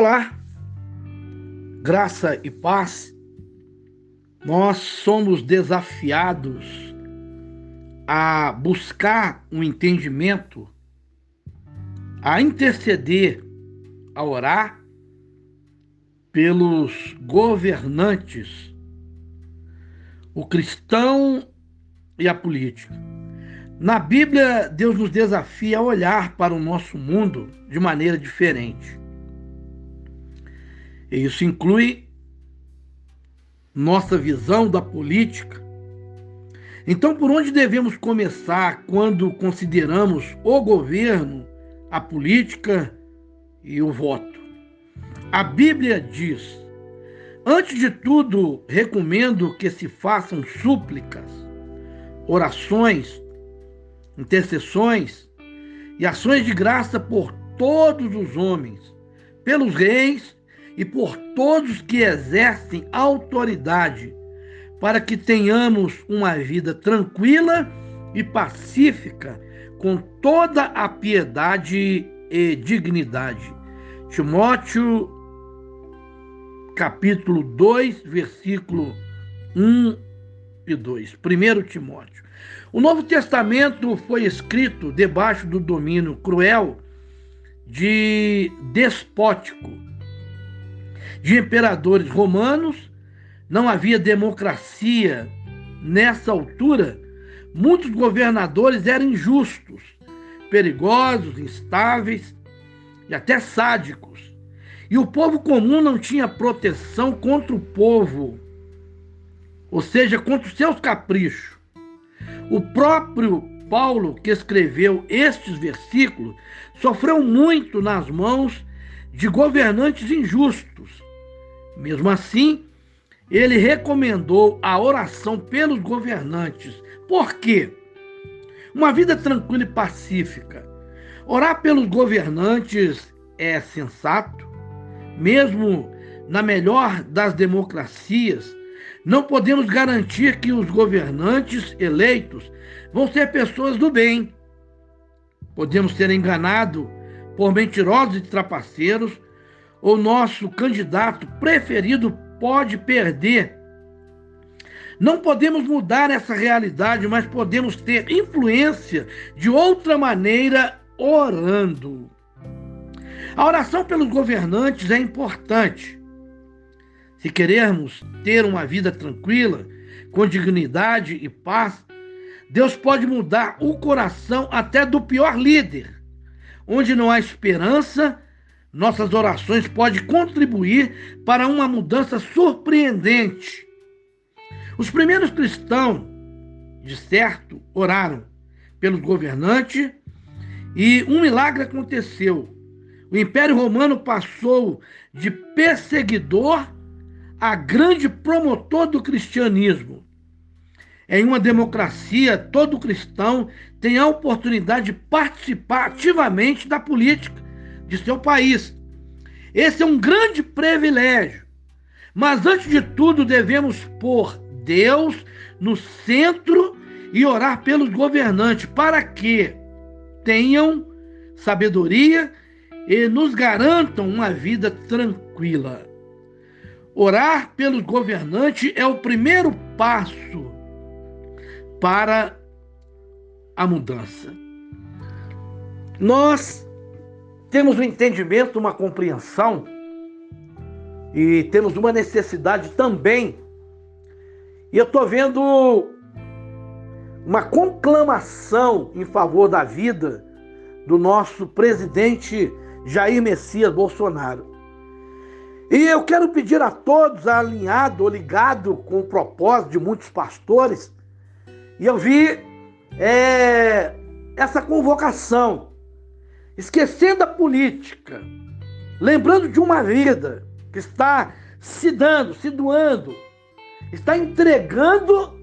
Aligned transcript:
Olá, 0.00 0.32
graça 1.82 2.40
e 2.44 2.52
paz. 2.52 3.12
Nós 4.44 4.76
somos 4.76 5.42
desafiados 5.42 6.94
a 8.06 8.52
buscar 8.52 9.44
um 9.50 9.60
entendimento, 9.60 10.68
a 12.22 12.40
interceder, 12.40 13.42
a 14.14 14.22
orar 14.22 14.80
pelos 16.30 17.16
governantes, 17.22 18.72
o 20.32 20.46
cristão 20.46 21.44
e 22.16 22.28
a 22.28 22.34
política. 22.36 22.94
Na 23.80 23.98
Bíblia, 23.98 24.68
Deus 24.68 24.96
nos 24.96 25.10
desafia 25.10 25.78
a 25.78 25.82
olhar 25.82 26.36
para 26.36 26.54
o 26.54 26.60
nosso 26.60 26.96
mundo 26.96 27.48
de 27.68 27.80
maneira 27.80 28.16
diferente. 28.16 29.07
E 31.10 31.24
isso 31.24 31.44
inclui 31.44 32.04
nossa 33.74 34.18
visão 34.18 34.68
da 34.68 34.82
política. 34.82 35.62
Então, 36.86 37.14
por 37.14 37.30
onde 37.30 37.50
devemos 37.50 37.96
começar 37.96 38.84
quando 38.86 39.30
consideramos 39.34 40.36
o 40.42 40.60
governo, 40.60 41.46
a 41.90 42.00
política 42.00 42.94
e 43.62 43.80
o 43.80 43.92
voto? 43.92 44.38
A 45.32 45.44
Bíblia 45.44 46.00
diz: 46.00 46.58
antes 47.44 47.78
de 47.78 47.90
tudo, 47.90 48.64
recomendo 48.68 49.56
que 49.58 49.70
se 49.70 49.86
façam 49.86 50.42
súplicas, 50.42 51.30
orações, 52.26 53.20
intercessões 54.16 55.28
e 55.98 56.06
ações 56.06 56.44
de 56.44 56.54
graça 56.54 56.98
por 56.98 57.32
todos 57.56 58.14
os 58.14 58.36
homens, 58.36 58.80
pelos 59.44 59.74
reis 59.74 60.37
e 60.78 60.84
por 60.84 61.16
todos 61.34 61.82
que 61.82 62.02
exercem 62.02 62.86
autoridade, 62.92 64.14
para 64.78 65.00
que 65.00 65.16
tenhamos 65.16 66.04
uma 66.08 66.36
vida 66.36 66.72
tranquila 66.72 67.68
e 68.14 68.22
pacífica, 68.22 69.40
com 69.78 69.96
toda 69.96 70.66
a 70.66 70.88
piedade 70.88 72.06
e 72.30 72.54
dignidade. 72.54 73.52
Timóteo, 74.08 75.10
capítulo 76.76 77.42
2, 77.42 78.02
versículo 78.04 78.94
1 79.56 79.96
e 80.64 80.76
2. 80.76 81.16
1 81.16 81.62
Timóteo. 81.64 82.22
O 82.72 82.80
Novo 82.80 83.02
Testamento 83.02 83.96
foi 83.96 84.22
escrito 84.24 84.92
debaixo 84.92 85.44
do 85.44 85.58
domínio 85.58 86.14
cruel 86.18 86.78
de 87.66 88.52
despótico 88.72 89.88
de 91.22 91.38
imperadores 91.38 92.08
romanos, 92.08 92.90
não 93.48 93.68
havia 93.68 93.98
democracia 93.98 95.28
nessa 95.82 96.30
altura. 96.30 97.00
Muitos 97.54 97.90
governadores 97.90 98.86
eram 98.86 99.06
injustos, 99.06 99.82
perigosos, 100.50 101.38
instáveis 101.38 102.34
e 103.08 103.14
até 103.14 103.40
sádicos. 103.40 104.32
E 104.90 104.96
o 104.96 105.06
povo 105.06 105.40
comum 105.40 105.80
não 105.80 105.98
tinha 105.98 106.28
proteção 106.28 107.12
contra 107.12 107.54
o 107.54 107.60
povo, 107.60 108.38
ou 109.70 109.82
seja, 109.82 110.18
contra 110.18 110.48
os 110.48 110.54
seus 110.54 110.80
caprichos. 110.80 111.58
O 112.50 112.60
próprio 112.60 113.42
Paulo, 113.68 114.14
que 114.14 114.30
escreveu 114.30 115.04
estes 115.10 115.58
versículos, 115.58 116.34
sofreu 116.80 117.22
muito 117.22 117.82
nas 117.82 118.08
mãos 118.08 118.64
de 119.12 119.28
governantes 119.28 120.10
injustos 120.10 121.02
mesmo 121.78 122.10
assim, 122.10 122.64
ele 123.30 123.56
recomendou 123.56 124.58
a 124.62 124.80
oração 124.80 125.38
pelos 125.38 125.78
governantes. 125.78 126.82
Por 127.06 127.34
quê? 127.34 127.72
Uma 128.74 128.92
vida 128.92 129.16
tranquila 129.16 129.62
e 129.62 129.66
pacífica. 129.66 130.66
Orar 131.26 131.62
pelos 131.62 131.86
governantes 131.86 133.14
é 133.38 133.60
sensato, 133.60 134.46
mesmo 135.18 135.90
na 136.28 136.42
melhor 136.42 137.02
das 137.04 137.32
democracias. 137.34 138.56
Não 139.04 139.22
podemos 139.22 139.66
garantir 139.66 140.40
que 140.40 140.52
os 140.52 140.68
governantes 140.70 141.76
eleitos 141.78 142.50
vão 142.92 143.10
ser 143.10 143.30
pessoas 143.30 143.76
do 143.76 143.90
bem. 143.90 144.34
Podemos 145.54 145.92
ser 145.92 146.10
enganados 146.10 146.86
por 147.36 147.54
mentirosos 147.54 148.16
e 148.16 148.20
trapaceiros 148.20 149.20
o 149.80 149.96
nosso 149.96 150.48
candidato 150.48 151.26
preferido 151.40 152.16
pode 152.40 152.76
perder. 152.78 153.56
Não 154.98 155.18
podemos 155.20 155.62
mudar 155.64 156.10
essa 156.10 156.34
realidade, 156.34 157.06
mas 157.06 157.24
podemos 157.26 157.76
ter 157.76 158.10
influência 158.10 159.06
de 159.36 159.48
outra 159.48 159.96
maneira 159.96 160.80
orando. 160.96 162.10
A 163.36 163.46
oração 163.46 163.84
pelos 163.84 164.08
governantes 164.08 164.90
é 164.90 164.98
importante. 164.98 165.98
Se 167.18 167.30
queremos 167.30 168.02
ter 168.24 168.44
uma 168.44 168.66
vida 168.66 168.90
tranquila, 168.90 169.64
com 170.10 170.26
dignidade 170.26 171.14
e 171.14 171.28
paz, 171.28 171.84
Deus 172.50 172.76
pode 172.76 173.06
mudar 173.06 173.56
o 173.60 173.78
coração 173.78 174.48
até 174.50 174.84
do 174.84 175.00
pior 175.00 175.38
líder, 175.38 176.02
onde 176.66 176.96
não 176.96 177.10
há 177.10 177.18
esperança 177.18 178.18
nossas 178.72 179.12
orações 179.12 179.66
podem 179.66 180.04
contribuir 180.04 181.22
para 181.24 181.46
uma 181.46 181.66
mudança 181.66 182.18
surpreendente. 182.18 183.66
Os 184.76 184.90
primeiros 184.90 185.30
cristãos, 185.30 186.02
de 186.82 186.96
certo, 186.96 187.60
oraram 187.74 188.24
pelos 188.78 189.00
governantes 189.00 189.90
e 190.76 191.04
um 191.08 191.20
milagre 191.20 191.64
aconteceu. 191.64 192.54
O 193.10 193.16
Império 193.16 193.56
Romano 193.56 194.00
passou 194.00 194.80
de 195.12 195.30
perseguidor 195.30 196.68
a 197.40 197.54
grande 197.54 198.08
promotor 198.08 198.86
do 198.86 199.02
cristianismo. 199.02 200.04
Em 201.08 201.24
uma 201.24 201.40
democracia, 201.40 202.36
todo 202.36 202.78
cristão 202.78 203.48
tem 203.80 203.96
a 203.96 204.06
oportunidade 204.06 204.86
de 204.86 204.92
participar 204.92 205.86
ativamente 205.86 206.68
da 206.68 206.78
política 206.78 207.47
de 207.88 207.98
seu 207.98 208.18
país. 208.18 208.74
Esse 209.54 209.82
é 209.82 209.86
um 209.86 209.98
grande 209.98 210.42
privilégio. 210.42 211.42
Mas 212.14 212.46
antes 212.46 212.68
de 212.68 212.80
tudo, 212.80 213.24
devemos 213.24 213.84
pôr 213.98 214.38
Deus 214.64 215.24
no 215.58 215.74
centro 215.76 216.76
e 217.12 217.24
orar 217.24 217.62
pelos 217.62 217.88
governantes 217.88 218.66
para 218.66 219.02
que 219.02 219.54
tenham 220.24 220.86
sabedoria 221.36 222.32
e 222.86 223.08
nos 223.08 223.34
garantam 223.34 224.08
uma 224.08 224.30
vida 224.30 224.70
tranquila. 224.70 225.86
Orar 226.94 227.52
pelos 227.56 227.82
governantes 227.82 228.72
é 228.74 228.84
o 228.84 228.98
primeiro 228.98 229.52
passo 229.76 230.52
para 231.80 232.38
a 233.56 233.66
mudança. 233.66 234.32
Nós 236.00 236.67
temos 237.50 237.78
um 237.78 237.82
entendimento, 237.82 238.58
uma 238.58 238.72
compreensão 238.72 239.64
e 241.14 241.44
temos 241.44 241.76
uma 241.76 241.92
necessidade 241.92 242.70
também. 242.70 243.38
E 244.72 244.78
eu 244.78 244.84
estou 244.84 245.06
vendo 245.06 245.88
uma 247.26 247.42
conclamação 247.42 248.90
em 248.94 249.04
favor 249.04 249.48
da 249.48 249.64
vida 249.64 250.24
do 250.86 250.98
nosso 250.98 251.46
presidente 251.46 252.52
Jair 252.86 253.22
Messias 253.22 253.72
Bolsonaro. 253.72 254.46
E 255.70 255.86
eu 255.86 256.02
quero 256.04 256.30
pedir 256.30 256.62
a 256.62 256.70
todos, 256.70 257.26
alinhado 257.26 258.04
ou 258.04 258.08
ligado 258.08 258.76
com 258.76 259.00
o 259.00 259.04
propósito 259.04 259.72
de 259.72 259.78
muitos 259.78 260.08
pastores, 260.08 260.90
e 261.78 261.84
eu 261.84 261.98
vi 261.98 262.40
é, 262.98 263.94
essa 264.34 264.62
convocação 264.62 265.68
esquecendo 266.58 267.22
a 267.22 267.26
política, 267.26 268.20
lembrando 269.00 269.48
de 269.48 269.60
uma 269.60 269.80
vida 269.80 270.44
que 270.72 270.80
está 270.80 271.32
se 271.60 271.92
dando, 271.92 272.34
se 272.34 272.50
doando, 272.50 273.14
está 273.92 274.18
entregando 274.18 275.38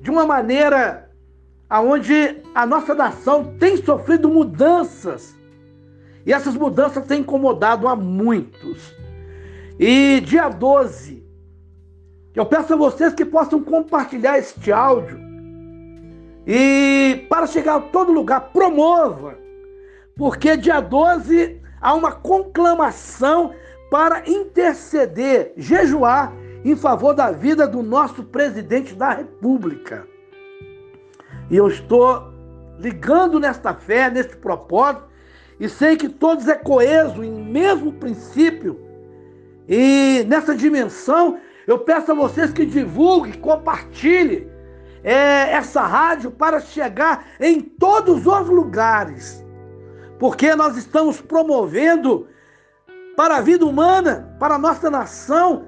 de 0.00 0.10
uma 0.10 0.26
maneira 0.26 1.08
aonde 1.70 2.42
a 2.52 2.66
nossa 2.66 2.94
nação 2.96 3.56
tem 3.58 3.76
sofrido 3.76 4.28
mudanças. 4.28 5.34
E 6.26 6.32
essas 6.32 6.56
mudanças 6.56 7.06
têm 7.06 7.20
incomodado 7.20 7.86
a 7.86 7.94
muitos. 7.94 8.92
E 9.78 10.20
dia 10.20 10.48
12, 10.48 11.24
eu 12.34 12.44
peço 12.44 12.74
a 12.74 12.76
vocês 12.76 13.14
que 13.14 13.24
possam 13.24 13.62
compartilhar 13.62 14.36
este 14.36 14.72
áudio. 14.72 15.18
E 16.44 17.24
para 17.28 17.46
chegar 17.46 17.76
a 17.76 17.80
todo 17.80 18.12
lugar, 18.12 18.50
promova 18.52 19.43
porque 20.16 20.56
dia 20.56 20.80
12 20.80 21.60
há 21.80 21.94
uma 21.94 22.12
conclamação 22.12 23.52
para 23.90 24.28
interceder, 24.28 25.52
jejuar 25.56 26.32
em 26.64 26.74
favor 26.74 27.14
da 27.14 27.30
vida 27.30 27.66
do 27.66 27.82
nosso 27.82 28.24
presidente 28.24 28.94
da 28.94 29.10
República. 29.10 30.06
E 31.50 31.56
eu 31.56 31.68
estou 31.68 32.32
ligando 32.78 33.38
nesta 33.38 33.74
fé, 33.74 34.10
neste 34.10 34.36
propósito, 34.36 35.04
e 35.60 35.68
sei 35.68 35.96
que 35.96 36.08
todos 36.08 36.48
é 36.48 36.54
coeso 36.54 37.22
em 37.22 37.30
mesmo 37.30 37.92
princípio. 37.92 38.80
E 39.68 40.24
nessa 40.26 40.54
dimensão, 40.54 41.38
eu 41.66 41.78
peço 41.78 42.12
a 42.12 42.14
vocês 42.14 42.52
que 42.52 42.66
divulguem, 42.66 43.34
compartilhem 43.34 44.48
é, 45.02 45.50
essa 45.52 45.82
rádio 45.82 46.30
para 46.30 46.60
chegar 46.60 47.26
em 47.38 47.60
todos 47.60 48.26
os 48.26 48.48
lugares. 48.48 49.43
Porque 50.24 50.54
nós 50.54 50.74
estamos 50.78 51.20
promovendo 51.20 52.26
para 53.14 53.36
a 53.36 53.40
vida 53.42 53.66
humana, 53.66 54.34
para 54.40 54.54
a 54.54 54.58
nossa 54.58 54.90
nação, 54.90 55.66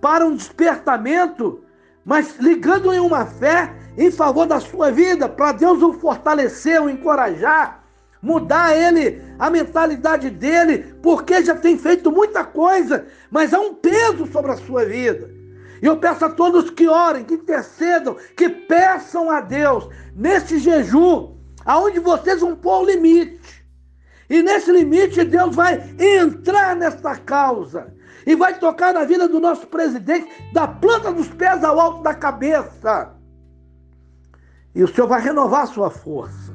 para 0.00 0.24
um 0.24 0.34
despertamento, 0.34 1.62
mas 2.02 2.38
ligando 2.38 2.90
em 2.90 2.98
uma 2.98 3.26
fé 3.26 3.76
em 3.98 4.10
favor 4.10 4.46
da 4.46 4.60
sua 4.60 4.90
vida, 4.90 5.28
para 5.28 5.52
Deus 5.52 5.82
o 5.82 5.92
fortalecer, 5.92 6.82
o 6.82 6.88
encorajar, 6.88 7.84
mudar 8.22 8.74
ele, 8.74 9.22
a 9.38 9.50
mentalidade 9.50 10.30
dele, 10.30 10.96
porque 11.02 11.44
já 11.44 11.54
tem 11.54 11.76
feito 11.76 12.10
muita 12.10 12.44
coisa, 12.44 13.04
mas 13.30 13.52
há 13.52 13.60
um 13.60 13.74
peso 13.74 14.26
sobre 14.32 14.52
a 14.52 14.56
sua 14.56 14.86
vida. 14.86 15.30
E 15.82 15.84
eu 15.84 15.98
peço 15.98 16.24
a 16.24 16.30
todos 16.30 16.70
que 16.70 16.88
orem, 16.88 17.24
que 17.24 17.34
intercedam, 17.34 18.16
que 18.34 18.48
peçam 18.48 19.30
a 19.30 19.42
Deus 19.42 19.86
neste 20.14 20.58
jejum, 20.58 21.36
aonde 21.62 22.00
vocês 22.00 22.40
vão 22.40 22.56
pôr 22.56 22.80
o 22.80 22.86
limite. 22.86 23.55
E 24.28 24.42
nesse 24.42 24.70
limite 24.72 25.24
Deus 25.24 25.54
vai 25.54 25.82
entrar 25.98 26.74
nessa 26.76 27.16
causa 27.16 27.94
e 28.26 28.34
vai 28.34 28.58
tocar 28.58 28.92
na 28.92 29.04
vida 29.04 29.28
do 29.28 29.38
nosso 29.38 29.66
presidente, 29.68 30.28
da 30.52 30.66
planta 30.66 31.12
dos 31.12 31.28
pés 31.28 31.62
ao 31.62 31.78
alto 31.78 32.02
da 32.02 32.12
cabeça. 32.14 33.14
E 34.74 34.82
o 34.82 34.88
Senhor 34.88 35.06
vai 35.06 35.20
renovar 35.20 35.62
a 35.62 35.66
sua 35.66 35.90
força. 35.90 36.54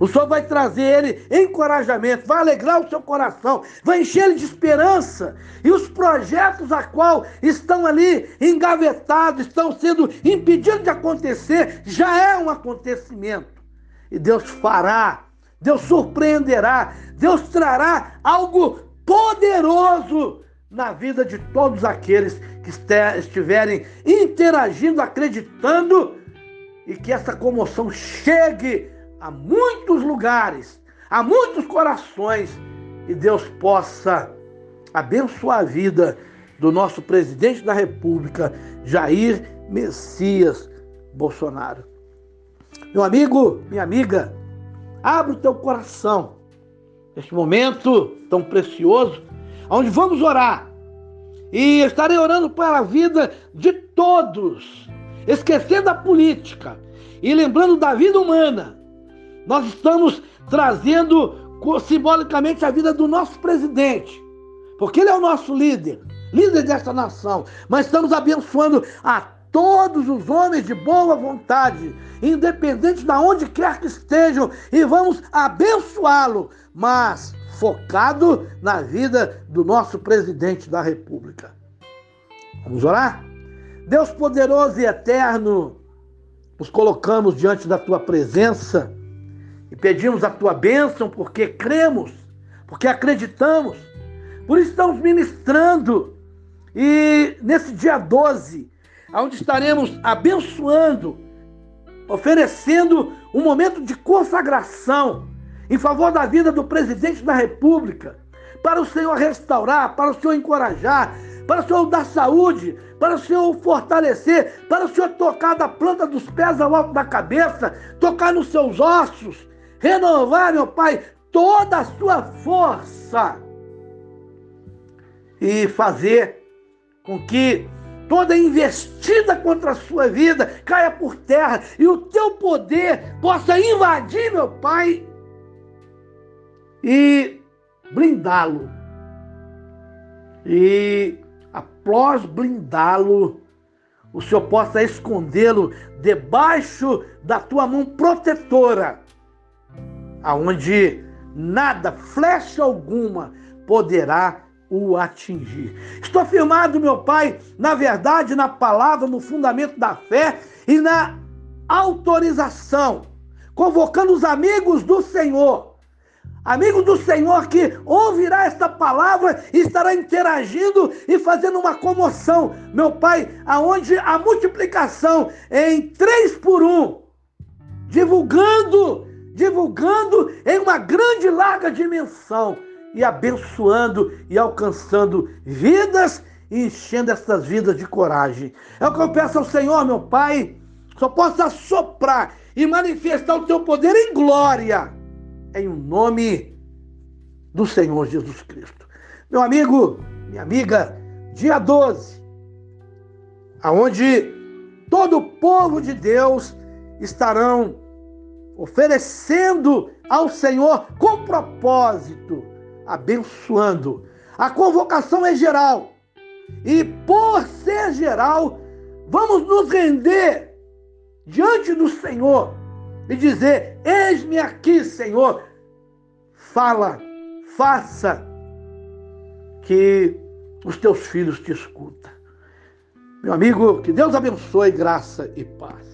O 0.00 0.08
Senhor 0.08 0.26
vai 0.26 0.46
trazer 0.46 0.82
ele 1.04 1.26
encorajamento, 1.30 2.26
vai 2.26 2.38
alegrar 2.38 2.80
o 2.80 2.88
seu 2.88 3.02
coração, 3.02 3.62
vai 3.84 4.00
encher 4.00 4.24
ele 4.24 4.36
de 4.36 4.46
esperança. 4.46 5.36
E 5.62 5.70
os 5.70 5.88
projetos 5.88 6.72
a 6.72 6.82
qual 6.82 7.26
estão 7.42 7.84
ali 7.84 8.30
engavetados, 8.40 9.46
estão 9.46 9.78
sendo 9.78 10.08
impedidos 10.24 10.84
de 10.84 10.88
acontecer, 10.88 11.82
já 11.84 12.18
é 12.18 12.38
um 12.38 12.48
acontecimento. 12.48 13.62
E 14.10 14.18
Deus 14.18 14.48
fará, 14.48 15.24
Deus 15.60 15.82
surpreenderá, 15.82 16.94
Deus 17.16 17.42
trará 17.48 18.18
algo 18.24 18.80
poderoso 19.04 20.42
na 20.70 20.92
vida 20.92 21.24
de 21.24 21.38
todos 21.52 21.84
aqueles 21.84 22.40
que 22.62 22.70
estiverem 23.18 23.84
interagindo, 24.06 25.02
acreditando 25.02 26.16
e 26.86 26.94
que 26.94 27.12
essa 27.12 27.36
comoção 27.36 27.90
chegue 27.90 28.90
a 29.20 29.30
muitos 29.30 30.02
lugares, 30.02 30.80
a 31.10 31.22
muitos 31.22 31.66
corações 31.66 32.50
e 33.08 33.14
Deus 33.14 33.48
possa 33.60 34.30
abençoar 34.94 35.60
a 35.60 35.64
vida 35.64 36.16
do 36.58 36.70
nosso 36.70 37.02
presidente 37.02 37.62
da 37.62 37.72
República, 37.72 38.52
Jair 38.84 39.42
Messias 39.68 40.70
Bolsonaro. 41.14 41.84
Meu 42.94 43.02
amigo, 43.02 43.62
minha 43.68 43.82
amiga, 43.82 44.32
abre 45.02 45.32
o 45.32 45.38
teu 45.38 45.54
coração 45.54 46.36
neste 47.14 47.34
momento 47.34 48.16
tão 48.28 48.42
precioso, 48.42 49.22
onde 49.68 49.90
vamos 49.90 50.22
orar. 50.22 50.70
E 51.52 51.80
estarei 51.80 52.16
orando 52.16 52.48
para 52.48 52.78
a 52.78 52.82
vida 52.82 53.32
de 53.52 53.72
todos, 53.72 54.88
esquecendo 55.26 55.90
a 55.90 55.94
política 55.94 56.78
e 57.22 57.34
lembrando 57.34 57.76
da 57.76 57.94
vida 57.94 58.18
humana 58.18 58.80
nós 59.46 59.66
estamos 59.66 60.22
trazendo 60.48 61.34
simbolicamente 61.80 62.64
a 62.64 62.70
vida 62.70 62.92
do 62.92 63.08
nosso 63.08 63.38
presidente, 63.40 64.22
porque 64.78 65.00
ele 65.00 65.10
é 65.10 65.16
o 65.16 65.20
nosso 65.20 65.54
líder, 65.54 66.00
líder 66.32 66.62
desta 66.62 66.92
nação. 66.92 67.44
Mas 67.68 67.86
estamos 67.86 68.12
abençoando 68.12 68.84
a 69.02 69.28
todos 69.52 70.08
os 70.08 70.28
homens 70.28 70.66
de 70.66 70.74
boa 70.74 71.16
vontade, 71.16 71.94
independente 72.22 73.04
de 73.04 73.12
onde 73.12 73.46
quer 73.46 73.80
que 73.80 73.86
estejam, 73.86 74.50
e 74.72 74.84
vamos 74.84 75.22
abençoá-lo, 75.32 76.50
mas 76.74 77.34
focado 77.58 78.48
na 78.62 78.80
vida 78.80 79.42
do 79.48 79.64
nosso 79.64 79.98
presidente 79.98 80.70
da 80.70 80.80
República. 80.80 81.52
Vamos 82.64 82.84
orar? 82.84 83.24
Deus 83.86 84.10
poderoso 84.10 84.80
e 84.80 84.86
eterno, 84.86 85.80
nos 86.58 86.70
colocamos 86.70 87.36
diante 87.36 87.66
da 87.66 87.78
tua 87.78 87.98
presença 87.98 88.92
e 89.70 89.76
pedimos 89.76 90.22
a 90.22 90.30
tua 90.30 90.52
bênção 90.52 91.08
porque 91.08 91.48
cremos, 91.48 92.12
porque 92.66 92.86
acreditamos. 92.86 93.78
Por 94.46 94.58
isso 94.58 94.70
estamos 94.70 95.00
ministrando. 95.00 96.16
E 96.74 97.36
nesse 97.42 97.72
dia 97.72 97.98
12, 97.98 98.70
onde 99.14 99.36
estaremos 99.36 99.98
abençoando, 100.02 101.18
oferecendo 102.08 103.12
um 103.34 103.42
momento 103.42 103.82
de 103.82 103.94
consagração 103.94 105.28
em 105.68 105.78
favor 105.78 106.10
da 106.10 106.26
vida 106.26 106.50
do 106.50 106.64
presidente 106.64 107.22
da 107.22 107.32
República, 107.32 108.18
para 108.62 108.80
o 108.80 108.86
Senhor 108.86 109.14
restaurar, 109.16 109.94
para 109.94 110.10
o 110.10 110.14
Senhor 110.14 110.34
encorajar, 110.34 111.14
para 111.46 111.60
o 111.60 111.66
Senhor 111.66 111.86
dar 111.86 112.04
saúde, 112.04 112.76
para 112.98 113.14
o 113.14 113.18
Senhor 113.18 113.54
fortalecer, 113.60 114.66
para 114.68 114.84
o 114.84 114.88
Senhor 114.88 115.10
tocar 115.10 115.54
da 115.54 115.68
planta 115.68 116.06
dos 116.06 116.28
pés 116.30 116.60
ao 116.60 116.74
alto 116.74 116.92
da 116.92 117.04
cabeça, 117.04 117.74
tocar 117.98 118.32
nos 118.32 118.48
seus 118.48 118.78
ossos, 118.78 119.48
renovar, 119.78 120.52
meu 120.52 120.66
Pai, 120.66 121.02
toda 121.32 121.78
a 121.78 121.84
sua 121.84 122.22
força 122.22 123.40
e 125.40 125.66
fazer 125.68 126.44
com 127.02 127.24
que 127.26 127.66
toda 128.10 128.36
investida 128.36 129.36
contra 129.36 129.70
a 129.70 129.76
sua 129.76 130.08
vida 130.08 130.60
caia 130.64 130.90
por 130.90 131.14
terra 131.14 131.62
e 131.78 131.86
o 131.86 131.96
teu 131.96 132.32
poder 132.32 133.14
possa 133.22 133.56
invadir, 133.58 134.32
meu 134.32 134.48
Pai, 134.48 135.06
e 136.82 137.40
blindá-lo. 137.92 138.68
E 140.44 141.16
após 141.52 142.26
blindá-lo, 142.26 143.40
o 144.12 144.20
Senhor 144.20 144.42
possa 144.48 144.82
escondê-lo 144.82 145.72
debaixo 146.00 147.04
da 147.22 147.38
tua 147.38 147.64
mão 147.64 147.84
protetora 147.84 148.98
aonde 150.22 151.04
nada, 151.34 151.92
flecha 151.92 152.62
alguma, 152.62 153.32
poderá 153.66 154.42
o 154.70 154.96
atingir. 154.96 155.74
Estou 156.00 156.22
afirmado, 156.22 156.78
meu 156.78 156.98
Pai, 156.98 157.38
na 157.58 157.74
verdade, 157.74 158.36
na 158.36 158.48
palavra, 158.48 159.08
no 159.08 159.18
fundamento 159.18 159.78
da 159.78 159.96
fé 159.96 160.38
e 160.66 160.80
na 160.80 161.18
autorização, 161.68 163.02
convocando 163.54 164.12
os 164.12 164.22
amigos 164.22 164.84
do 164.84 165.02
Senhor. 165.02 165.70
Amigo 166.44 166.82
do 166.82 166.96
Senhor 166.96 167.48
que 167.48 167.78
ouvirá 167.84 168.46
esta 168.46 168.66
palavra 168.68 169.44
e 169.52 169.58
estará 169.58 169.94
interagindo 169.94 170.90
e 171.06 171.18
fazendo 171.18 171.58
uma 171.58 171.74
comoção, 171.74 172.54
meu 172.72 172.92
Pai, 172.92 173.28
aonde 173.44 173.98
a 173.98 174.18
multiplicação 174.18 175.30
em 175.50 175.88
três 175.88 176.36
por 176.36 176.62
um, 176.62 177.02
divulgando 177.88 179.10
divulgando 179.32 180.30
em 180.44 180.58
uma 180.58 180.76
grande 180.76 181.30
larga 181.30 181.70
dimensão 181.70 182.58
e 182.94 183.04
abençoando 183.04 184.12
e 184.28 184.38
alcançando 184.38 185.30
vidas 185.44 186.22
e 186.50 186.66
enchendo 186.66 187.10
essas 187.10 187.46
vidas 187.46 187.76
de 187.76 187.86
coragem. 187.86 188.52
É 188.78 188.86
o 188.86 188.92
que 188.92 189.00
eu 189.00 189.12
peço 189.12 189.38
ao 189.38 189.44
Senhor, 189.44 189.84
meu 189.84 190.00
Pai, 190.00 190.56
só 190.98 191.08
possa 191.08 191.48
soprar 191.48 192.34
e 192.54 192.66
manifestar 192.66 193.36
o 193.36 193.46
teu 193.46 193.60
poder 193.60 193.94
em 193.94 194.12
glória, 194.12 194.92
em 195.54 195.68
nome 195.68 196.58
do 197.54 197.66
Senhor 197.66 198.06
Jesus 198.06 198.42
Cristo. 198.42 198.88
Meu 199.30 199.42
amigo, 199.42 200.00
minha 200.28 200.42
amiga, 200.42 200.96
dia 201.34 201.58
12, 201.58 202.20
aonde 203.62 204.28
todo 204.90 205.18
o 205.18 205.30
povo 205.38 205.80
de 205.80 205.94
Deus 205.94 206.56
estarão 207.00 207.76
oferecendo 208.56 209.90
ao 210.08 210.28
Senhor 210.28 210.86
com 210.98 211.24
propósito, 211.24 212.44
abençoando. 212.86 214.04
A 214.36 214.50
convocação 214.50 215.24
é 215.24 215.34
geral. 215.34 215.92
E 216.64 216.84
por 217.06 217.42
ser 217.42 217.92
geral, 217.92 218.60
vamos 219.08 219.46
nos 219.46 219.70
render 219.70 220.54
diante 221.26 221.74
do 221.74 221.88
Senhor 221.88 222.54
e 223.08 223.16
dizer: 223.16 223.78
Eis-me 223.84 224.38
aqui, 224.38 224.84
Senhor. 224.84 225.42
Fala, 226.34 226.98
faça 227.56 228.26
que 229.62 230.16
os 230.64 230.76
teus 230.76 231.06
filhos 231.06 231.38
te 231.40 231.52
escutam. 231.52 232.10
Meu 233.22 233.32
amigo, 233.32 233.82
que 233.82 233.92
Deus 233.92 234.14
abençoe, 234.14 234.70
graça 234.70 235.30
e 235.36 235.44
paz. 235.44 235.89